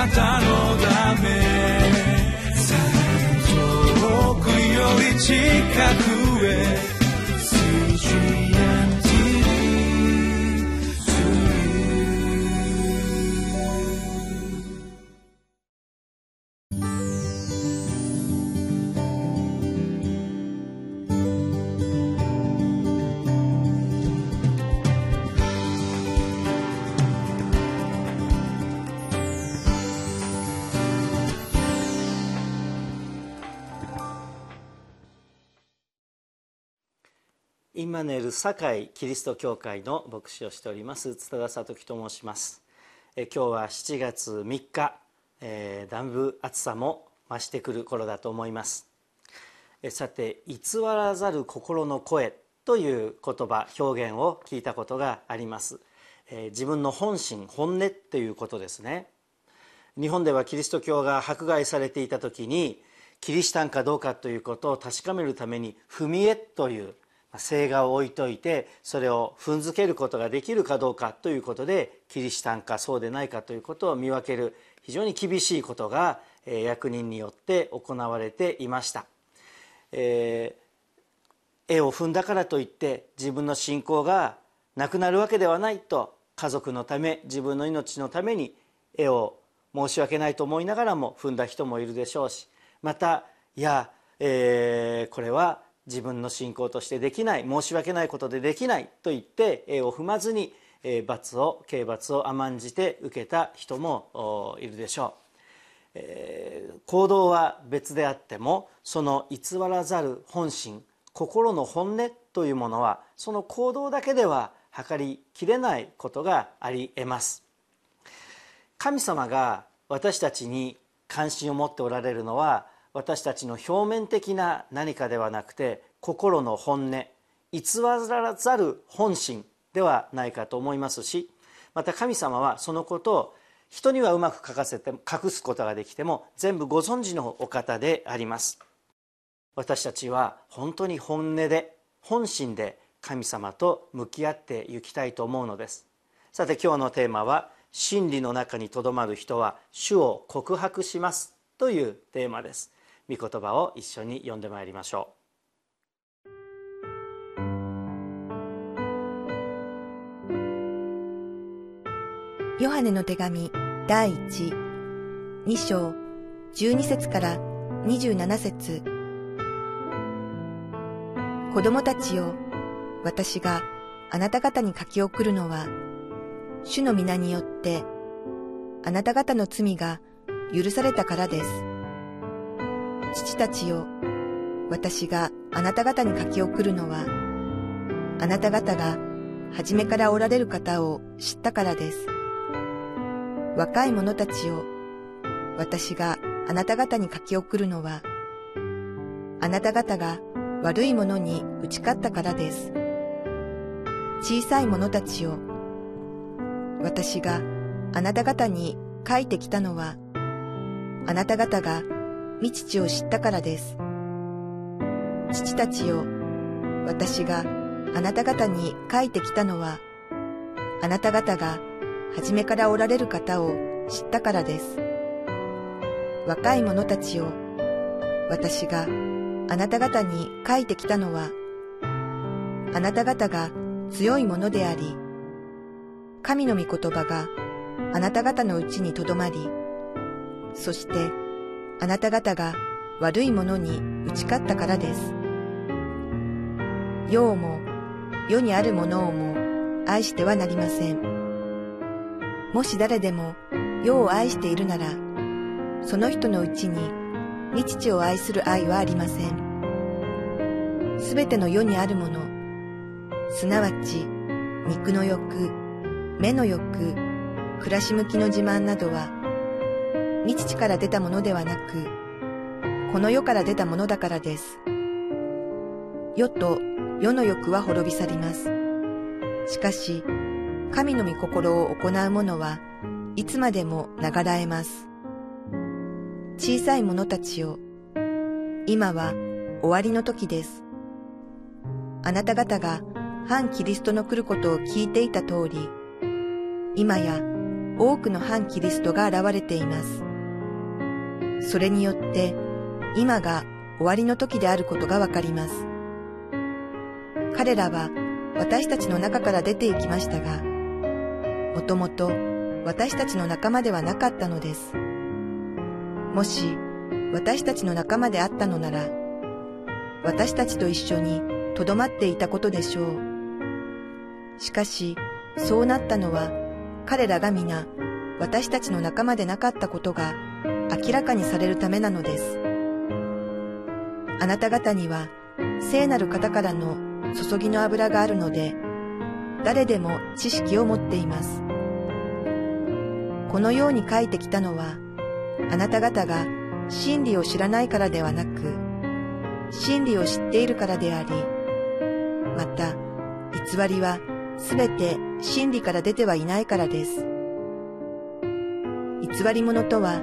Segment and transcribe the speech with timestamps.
[0.00, 0.46] なたの
[0.78, 1.28] ため。
[4.00, 5.34] 遠くより近
[6.04, 6.09] く。
[37.80, 42.62] インマネル堺キリスト教会の牧師をしております津田聡樹と申します。
[43.16, 44.96] え今日は7月3日、
[45.40, 48.86] えー、だいぶ暑さも増してくる頃だと思います。
[49.82, 52.34] えさて偽らざる心の声
[52.66, 55.80] という言葉表現を聞いたことがあります、
[56.30, 59.06] えー、自分の本心本音ということですね。
[59.98, 62.82] 日本ではキリスト教が迫害されていた時に
[63.22, 66.94] キリシタンかどうかということを確かめるために踏み絵という
[67.36, 79.06] 聖画を置いといてそれを踏んづけることができるかどうかということでキリシタンかそうでないかということを見分ける非常に厳しいことが役人によって行われていました、
[79.92, 84.36] えー、絵を踏んだからといって自分の信仰が
[84.74, 88.54] なくなるわけではないと家族のため自分の命のために
[88.96, 89.36] 絵を
[89.74, 92.48] 申し訳ないと思いながらも踏んだ人もいるでしょうし
[92.82, 93.24] また
[93.56, 95.60] いや、えー、これは
[95.90, 100.54] 自分の信仰としてできない申し訳ないことでできないと言って絵を踏まずに
[101.06, 105.38] 罰を刑罰を甘んじて受けた人もいるでしょう、
[105.96, 110.82] えー、行動は別であってもその偽らざる本心
[111.12, 117.42] 心の本音というものはその行動だけでは測りきれないことがありえます。
[118.78, 127.04] 神様が私たちに関心を持っておられるのは私たちの表面的な何かではなくて心の本音
[127.52, 131.30] 偽らざる本心ではないかと思いますし
[131.74, 133.34] また神様はそのことを
[133.68, 138.58] 人にはうまく書かせて隠すことができても全部ご存知のお方であります。
[139.54, 145.86] 私たちは本当に本音で本心で神様と向き合っていきたいと思うのです。
[146.32, 152.72] さて今日のテーマは真理の中にとどまる人は主を告白しますというテーマです。
[153.10, 155.20] 御言葉を一緒に読んでまいりましょう。
[162.62, 163.50] ヨハネの手紙
[163.88, 165.92] 第12章
[166.54, 167.36] 12節から
[167.84, 168.80] 27節。
[171.52, 172.36] 子供たちよ
[173.02, 173.62] 私が
[174.12, 175.66] あなた方に書き送るのは
[176.62, 177.82] 主の皆によって
[178.84, 180.00] あなた方の罪が
[180.54, 181.69] 許されたからです。
[183.12, 183.86] 父たちよ、
[184.70, 187.04] 私があなた方に書き送るのは、
[188.20, 188.98] あなた方が
[189.52, 192.06] 初めからおられる方を知ったからです。
[193.56, 194.62] 若い者たちよ、
[195.58, 196.18] 私が
[196.48, 198.02] あなた方に書き送るのは、
[199.40, 200.18] あなた方が
[200.62, 202.72] 悪い者に打ち勝ったからです。
[204.22, 205.38] 小さい者たちよ、
[206.82, 207.40] 私が
[207.92, 208.78] あなた方に
[209.08, 209.96] 書いてきたのは、
[211.06, 211.82] あなた方が
[212.42, 213.76] 御父を知ったからです。
[215.32, 216.04] 父たちよ、
[216.86, 217.44] 私が
[217.94, 219.78] あなた方に書いてきたのは、
[220.82, 221.58] あなた方が
[222.16, 223.54] 初めからおられる方を
[223.88, 224.78] 知ったからです。
[226.26, 227.26] 若い者たちよ、
[228.30, 231.30] 私があなた方に書いてきたのは、
[232.72, 233.50] あなた方が
[233.90, 234.96] 強いものであり、
[236.22, 237.28] 神の御言葉が
[237.92, 239.50] あなた方のうちにとどまり、
[240.54, 241.10] そして
[241.80, 242.54] あなた方が
[243.00, 245.14] 悪いものに打ち勝ったからです。
[247.08, 247.58] 世をも
[248.28, 249.34] 世にあるものをも
[249.86, 251.00] 愛してはなりません。
[252.52, 253.34] もし誰でも
[253.82, 254.86] 世を愛しているなら、
[255.82, 256.90] その人のうちに
[257.54, 260.98] 日父を愛する愛はありません。
[261.00, 262.20] すべての世にあるもの、
[263.30, 264.06] すなわち
[264.68, 265.50] 肉の欲、
[266.20, 266.94] 目の欲、
[267.60, 269.19] 暮らし向きの自慢などは、
[270.26, 271.86] 日父から出たものではなく、
[272.92, 274.58] この世から出たものだからです。
[276.16, 276.60] 世と
[277.00, 278.50] 世の欲は滅び去ります。
[279.46, 280.04] しかし、
[280.72, 282.58] 神の御心を行う者は
[283.16, 284.88] いつまでも流らえます。
[286.36, 287.58] 小さい者たちよ、
[288.66, 289.12] 今は
[289.62, 290.62] 終わりの時です。
[292.02, 292.80] あなた方が
[293.26, 295.68] 反キリストの来ることを聞いていた通り、
[296.76, 297.20] 今や
[297.78, 300.09] 多くの反キリストが現れています。
[301.40, 302.34] それによって
[302.96, 303.44] 今が
[303.78, 305.66] 終わりの時であることがわかります。
[307.36, 307.90] 彼らは
[308.36, 310.42] 私たちの中から出て行きましたが、
[311.54, 312.10] もともと
[312.64, 314.74] 私たちの仲間ではなかったのです。
[316.14, 316.56] もし
[317.12, 318.88] 私たちの仲間であったのなら、
[320.04, 321.22] 私たちと一緒に
[321.54, 323.00] とどまっていたことでしょう。
[324.38, 324.96] しかし、
[325.36, 326.30] そうなったのは
[326.86, 327.66] 彼らが皆
[328.18, 330.14] 私たちの仲間でなかったことが
[330.82, 332.38] 明らかにされるためなのです。
[334.20, 335.08] あなた方には
[335.60, 336.76] 聖なる方からの
[337.14, 338.54] 注ぎの油があるので、
[339.44, 341.42] 誰でも知識を持っています。
[343.30, 344.76] このように書いてきたのは、
[345.50, 346.26] あなた方が
[346.68, 348.54] 真理を知らないからではなく、
[349.50, 351.10] 真理を知っているからであり、
[352.36, 352.74] また、
[353.32, 353.98] 偽りは
[354.38, 357.06] すべて真理から出てはいないからです。
[359.02, 360.00] 偽り者とは、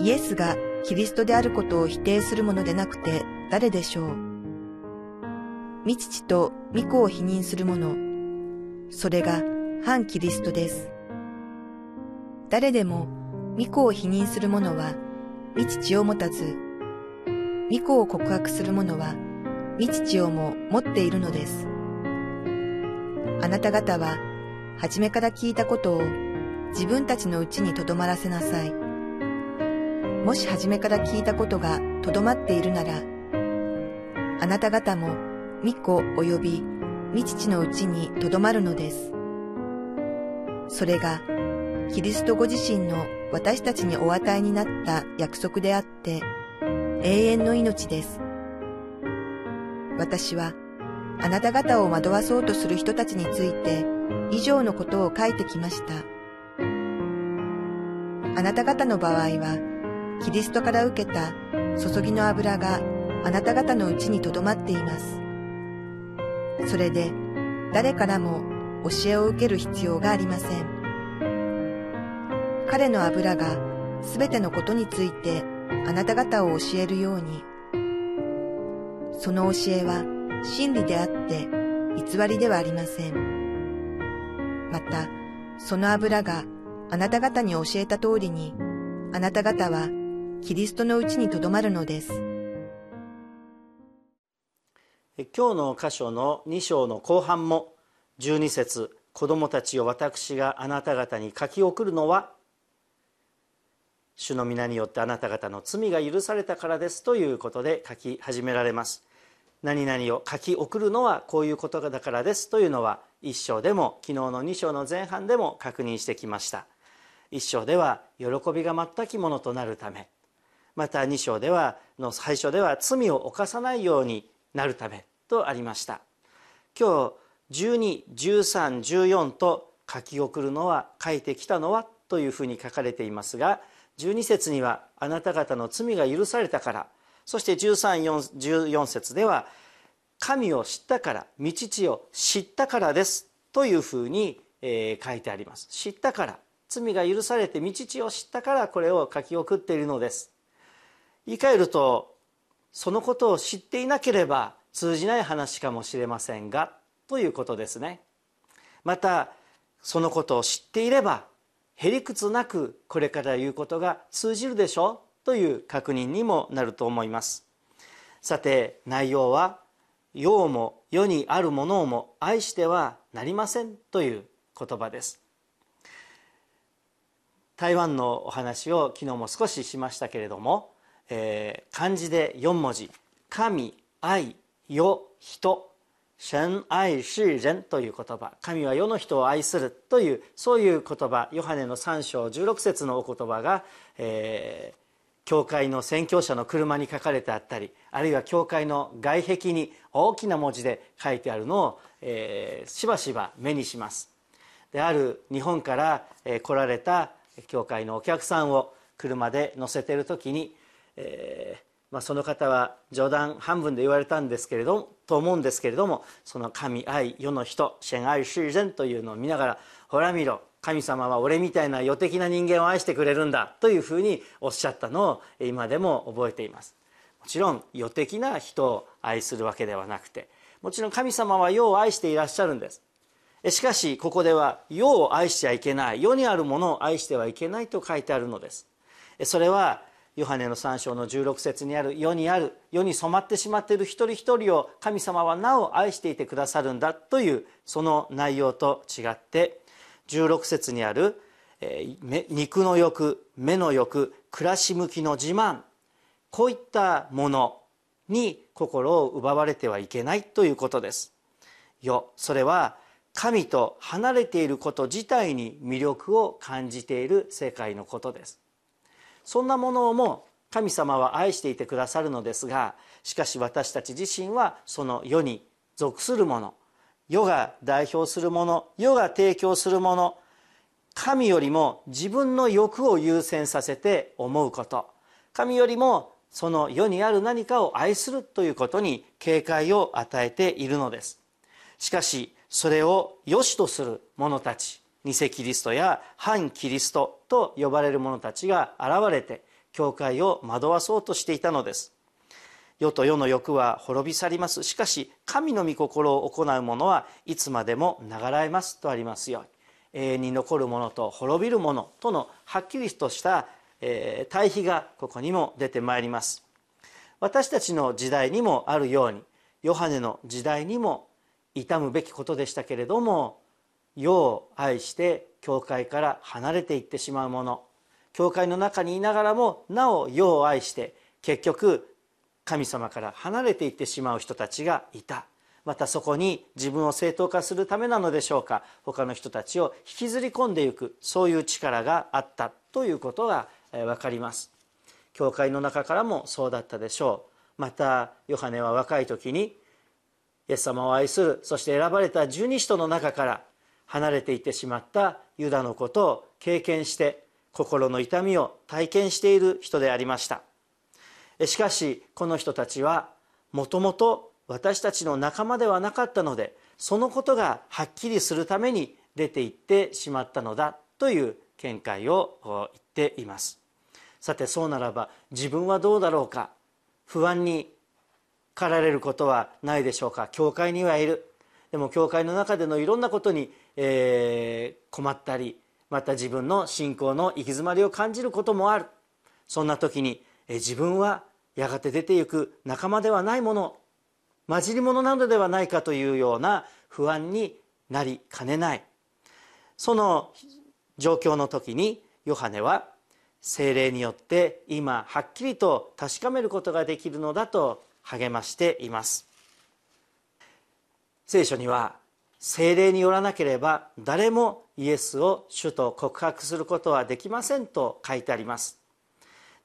[0.00, 4.16] イエスがキリストであることを否定するものでなくて誰でしょう？
[5.84, 7.94] 未父と御子を否認する者、
[8.90, 9.42] それが
[9.84, 10.90] 反キリストです。
[12.48, 13.08] 誰でも
[13.58, 14.94] 御子を否認する者は
[15.56, 16.56] 未父を持たず、
[17.70, 19.14] 御子を告白する者は
[19.78, 21.66] 未父をも持っているのです。
[23.42, 24.16] あなた方は
[24.78, 26.02] 初めから聞いたことを
[26.70, 28.87] 自分たちのうちに留まらせなさい。
[30.28, 33.00] もし初めから聞いたことがとどまっているなら、
[34.42, 35.16] あなた方も
[35.64, 36.62] 御子及び
[37.16, 39.10] 御父のうちにとどまるのです。
[40.68, 41.22] それが
[41.94, 46.20] キリストご自身の私たちにお与えになった約束であって、
[47.02, 48.20] 永遠の命です。
[49.98, 50.52] 私は、
[51.22, 53.86] あなた方を惑わそうとする人たちについて、
[54.30, 55.94] 以上のことを書いてきました。
[58.38, 59.67] あなた方の場合は、
[60.22, 61.32] キリストから受けた
[61.78, 62.80] 注ぎの油が
[63.24, 65.20] あなた方のうちにとどまっています。
[66.66, 67.12] それで、
[67.72, 68.42] 誰からも
[68.84, 70.66] 教えを受ける必要がありません。
[72.68, 73.56] 彼の油が
[74.02, 75.42] すべてのことについて
[75.86, 77.44] あなた方を教えるように。
[79.20, 80.04] その教えは
[80.44, 81.48] 真理であって
[81.96, 84.70] 偽りではありません。
[84.70, 85.08] また、
[85.58, 86.44] その油が
[86.90, 88.54] あなた方に教えた通りに、
[89.12, 89.88] あなた方は
[90.42, 92.12] キリストのうちにとどまるのです。
[95.36, 97.74] 今日の箇所の2章の後半も
[98.20, 102.32] 12節子供たちを私があなた方に書き送るのは
[104.14, 109.02] 主の皆によってあなた方の罪が許されたからですということで書き始められます
[109.62, 116.66] 何々を書き送るのはこういうことだからですというのは一章でも昨日の2章の前半でも確認してきました
[117.30, 120.08] 一章では喜びが全きものとなるため
[120.78, 126.02] また2章ではの最初では罪を犯さないようになるためとありました。
[126.78, 127.14] 今
[127.50, 127.74] 日
[128.12, 133.60] 121314と書き送るのは書いてきたのはというふうに書かれていますが
[133.98, 136.86] 12節にはあなた方の罪が許されたから
[137.26, 139.46] そして1314節では
[140.20, 145.66] 神を知ったから道父を知ったからですというふうに、え書いてあります。
[145.68, 146.38] 知ったから
[146.68, 150.37] 罪が許されて道父を知ったからこれを書き送っているのです。
[151.28, 152.16] 言い換えると
[152.72, 156.72] そのことを知っていなければ通じない話かもしれませんが
[157.06, 158.00] ということですね。
[158.82, 159.28] また
[159.82, 161.26] そのことを知っていれば
[161.74, 165.26] へりくつなくこれから言うことが通じるでしょう？
[165.26, 167.46] という確認にもなると思います。
[168.22, 169.60] さて内容は
[170.14, 174.24] 「世も世にあるものをも愛してはなりません」という
[174.58, 175.20] 言葉です。
[177.56, 180.72] 台湾のお話を昨日も少ししましたけれども、
[181.08, 182.90] えー、漢字で4文字
[183.28, 184.36] 「神愛
[184.68, 185.68] 世人。
[186.20, 188.32] 神愛世人という言葉。
[188.42, 191.28] 神は世の人を愛するというそういう言葉。
[191.32, 193.64] ヨハネの3章16節のお言葉が、
[193.98, 194.78] えー、
[195.24, 204.10] 教会の宣教者の車に書かれてあったりあるいは教会の外壁に大きな文字で書いてあるのを、えー、しばしば目にします。
[204.72, 206.04] である日本から、
[206.42, 207.12] 来られた
[207.46, 210.54] 教会のお客さんを車で乗せてる時に、
[211.00, 226.74] えーまあ、その方は冗談半分で言われたんですけれどもと思うんですけれどもその神愛世の人神愛自然というのを見ながらほら見ろ神様は俺みたいな世的な人間を愛してくれるんだというふうにおっしゃったのを今でも覚えています。
[227.20, 230.28] もちろん世的な人を愛するわけではなくて
[230.60, 232.82] もちろん神様は世を愛していらっしゃるんです。
[233.48, 238.66] しかしここでは世を愛しちゃいけない世にあるものを愛してはいけないと書いてあるのです。
[239.22, 239.82] それは
[240.18, 249.60] ヨハネの3章の16節にある世にある世に染まってしまっている一人一人を神様はなお愛していてくださるんだというその内容と違って
[250.08, 251.20] 16節にある
[251.60, 251.94] え
[252.30, 255.60] 肉の欲目の欲暮らし向きの自慢
[256.30, 257.60] こういったもの
[258.08, 261.12] に心を奪われてはいけないということです。
[261.80, 262.76] よそれは
[263.14, 268.47] 神と離れていること自体に魅力を感じている世界のことです。
[269.28, 276.54] そんなものをも神様は愛していてくださるのですがしかし私たち自身はその世に属するもの
[277.10, 280.16] 世が代表するもの世が提供するもの
[280.94, 284.86] 神よりも自分の欲を優先させて思うこと
[285.34, 291.20] 神よりもその世にある何かを愛するということに警戒を与えているのです。
[291.78, 301.92] しかしそれを良しとする者たち偽キリストや反キリストと呼ばれる者たちが現れて教会を惑わそうとしていたのです。
[302.78, 304.62] 世と世の欲は滅び去ります。
[304.62, 309.48] しかし神の御心を行う者はいつまでも流れますとありますように。
[309.94, 313.48] 永遠に残るものと滅びるものとのはっきりとした
[314.28, 316.44] 対比がここにも出てまいります。
[317.20, 319.22] 私たちの時代にもあるように
[319.62, 321.08] ヨハネの時代にも
[321.54, 323.40] 痛むべきことでしたけれども
[324.00, 327.62] 世を愛して教会から離れていってしまうもの。
[328.12, 331.94] 教会の中にいながらもなお世を愛して結局
[332.44, 335.26] 神様から離れていってしまう人たちがいた。
[335.64, 338.62] またそこに自分を正当化するためなのでしょうか。
[338.84, 342.52] 他の人たちを引きずり込んでいくそういう力があった。
[342.70, 344.52] ということが分かります。
[345.12, 347.26] 教会の中からもそうだったでしょ
[347.58, 347.60] う。
[347.60, 349.56] またヨハネは若い時に
[350.48, 353.42] イエス様を愛するそして選ばれた十二使徒の中から
[353.88, 360.42] 離れていってしまったユダのことを経験して心の痛みを体験している人でありました。
[361.44, 363.08] しかしこの人たちは
[363.52, 373.58] もともと私たちの仲間ではなかったのでそのことがはっきりするために出て行ってしまったのだという見解を言っています。
[374.20, 376.50] さてそうならば自分はどうだろうか？
[377.06, 377.72] 不安に
[378.54, 380.28] 駆られることはないでしょうか？
[380.30, 381.24] 教会にはいる。
[381.70, 385.56] でも教会の中でのいろんなことに、えー、困ったり
[385.88, 388.86] また自分の信仰の行き詰まりを感じることもある。
[389.46, 391.22] そんな時に、えー、自分は
[391.54, 393.76] やがて出ていく仲間ではないもの
[394.48, 397.54] 混じり物なのではないかというような不安に
[397.88, 398.82] なりかねない。
[399.76, 400.32] その
[400.96, 402.88] 状況の時にヨハネは
[403.40, 409.28] 精霊によって今はっきりと確かめることができるのだと励ましています。
[411.26, 411.94] 聖書には
[412.38, 418.78] 精霊によらなければ誰もイエスを主と告白することはできませんと書いてあります。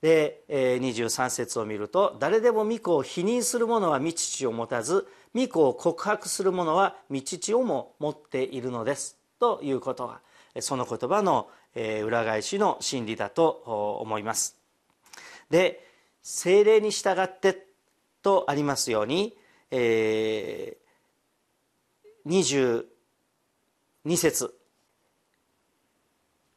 [0.02, 10.20] で23節を見ると誰でも御子を否認する者は御父を持たず御子を告白する者は御父をも持っているのですということが
[10.60, 13.48] その言葉の裏返しの真理だと
[14.02, 14.58] 思います。
[15.50, 15.88] で
[16.22, 17.66] 精霊に従って
[18.22, 19.38] とありますように、
[19.72, 20.83] えー、
[22.26, 22.86] 22
[24.16, 24.54] 節。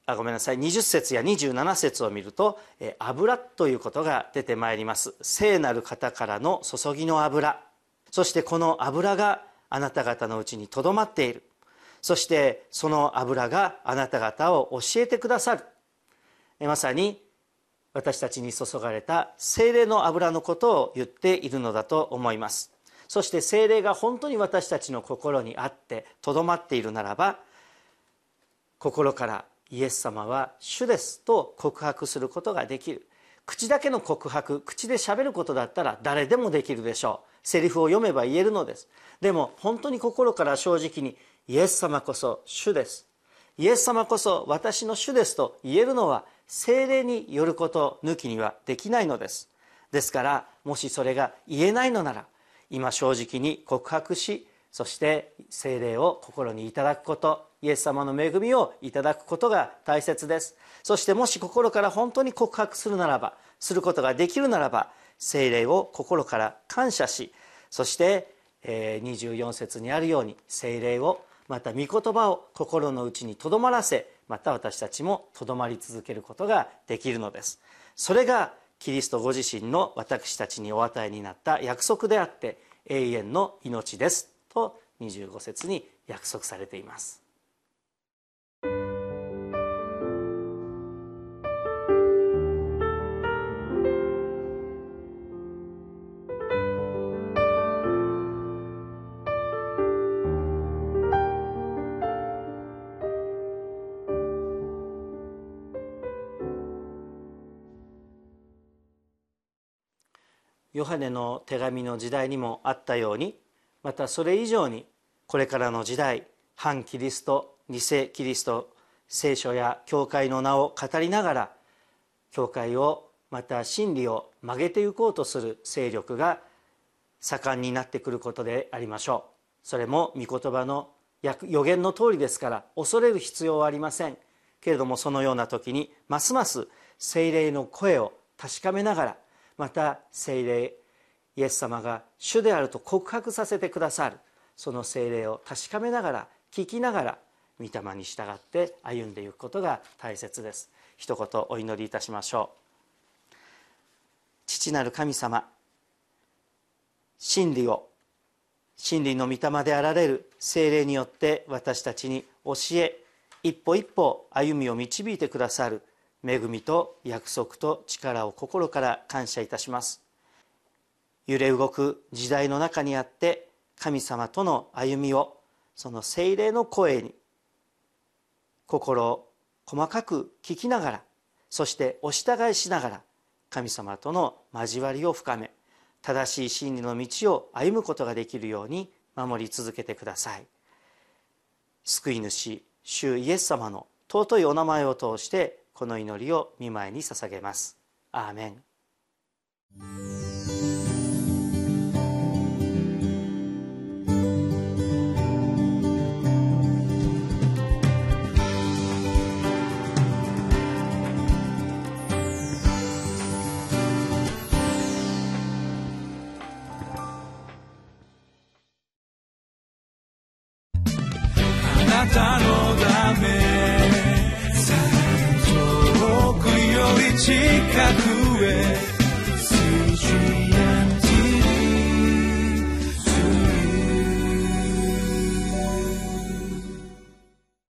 [0.08, 0.58] あごめんなさい。
[0.58, 2.60] 20節や27節を見ると
[3.00, 5.16] 「油」ということが出てまいります。
[5.20, 7.60] 聖なる方からの注ぎの油。
[8.12, 11.42] そしてこの油があなた方のうちにとどまっている。
[12.02, 15.64] そしてその油があなた方を教えてくださる。
[16.60, 17.20] まさに
[17.92, 22.75] 私たちに注がれた精霊の油のことを言っているのだと思います。
[23.08, 27.38] そして精霊が本当に私たちの心にあってとどまっているならば
[28.78, 33.06] 心からイエス様は主ですと告白することができる。
[33.46, 37.48] 口だけの告白口でしゃべることだったら誰でもできるでしょう。
[37.48, 38.88] セリフを読めば言えるのです。
[39.20, 41.16] でも本当に心から正直に
[41.48, 43.06] イエス様こそ主です。
[43.56, 49.48] イエス様こそ私の主ですと言えるのは精霊によること抜きにはできないのです。
[49.92, 52.26] ですからもしそれが言えないのなら
[52.70, 60.54] 今正直に告白しそして精霊を心にいただくことイエス様の恵みをいただくことが大切です。
[60.82, 67.32] そしてもし心から本当に告白するならばすることができるならば精霊を心から感謝し
[67.70, 77.60] そして24節にあるように精霊をまた御言葉を心の内にとどまらせまた私たちもとどまり続けることができるのです。
[77.94, 87.25] それがキリストご自身の私たちにお与えになった約束であって永遠の命ですと25節に約束されています。
[110.76, 113.34] ヨハネの手紙の時代にもあったように
[113.82, 114.84] またそれ以上に
[115.26, 117.80] これからの時代反キリスト偽
[118.12, 118.68] キリスト
[119.08, 121.50] 聖書や教会の名を語りながら
[122.30, 126.40] 教会をまた真理を曲げていこうとする勢力が
[127.20, 129.24] 盛んになってくることでありましょ
[129.64, 129.66] う。
[129.66, 130.90] それも御言葉の
[131.22, 134.18] 予言の通りですから恐れる必要はありません。
[134.60, 136.68] けれどもそのような時にますます
[136.98, 139.16] 精霊の声を確かめながら
[139.58, 140.74] また精霊
[141.36, 144.18] イエス様が主であると告白させてくださる。
[144.56, 147.18] その精霊を確かめながら聞きながら
[147.60, 150.70] 御霊に従って歩んでいくことが大切です。
[150.96, 152.50] 一言お祈りいたしましょ
[153.32, 153.34] う。
[154.46, 155.44] 父なる神様
[157.18, 157.88] 真理を
[158.76, 162.98] 真理の御霊であられる精霊によって私たちに教え
[163.42, 165.82] 一歩一歩歩みを導いてくださる。
[166.26, 170.02] 恵みと約束と力を心から感謝いたします。
[171.26, 175.36] 揺れ動く時代の中にあって神様との歩みを
[175.74, 177.14] その精霊の声に
[178.66, 179.28] 心を
[179.66, 181.02] 細かく聞きながら
[181.50, 183.00] そしてお従いしながら
[183.50, 185.50] 神様との交わりを深め
[186.02, 190.46] 正しい真理の道を歩むことができるように守り続けてください。
[191.84, 197.76] 救い主主イエス様の尊いお名前を通してこの祈りを見舞いに捧げます。
[198.10, 200.25] アーメン。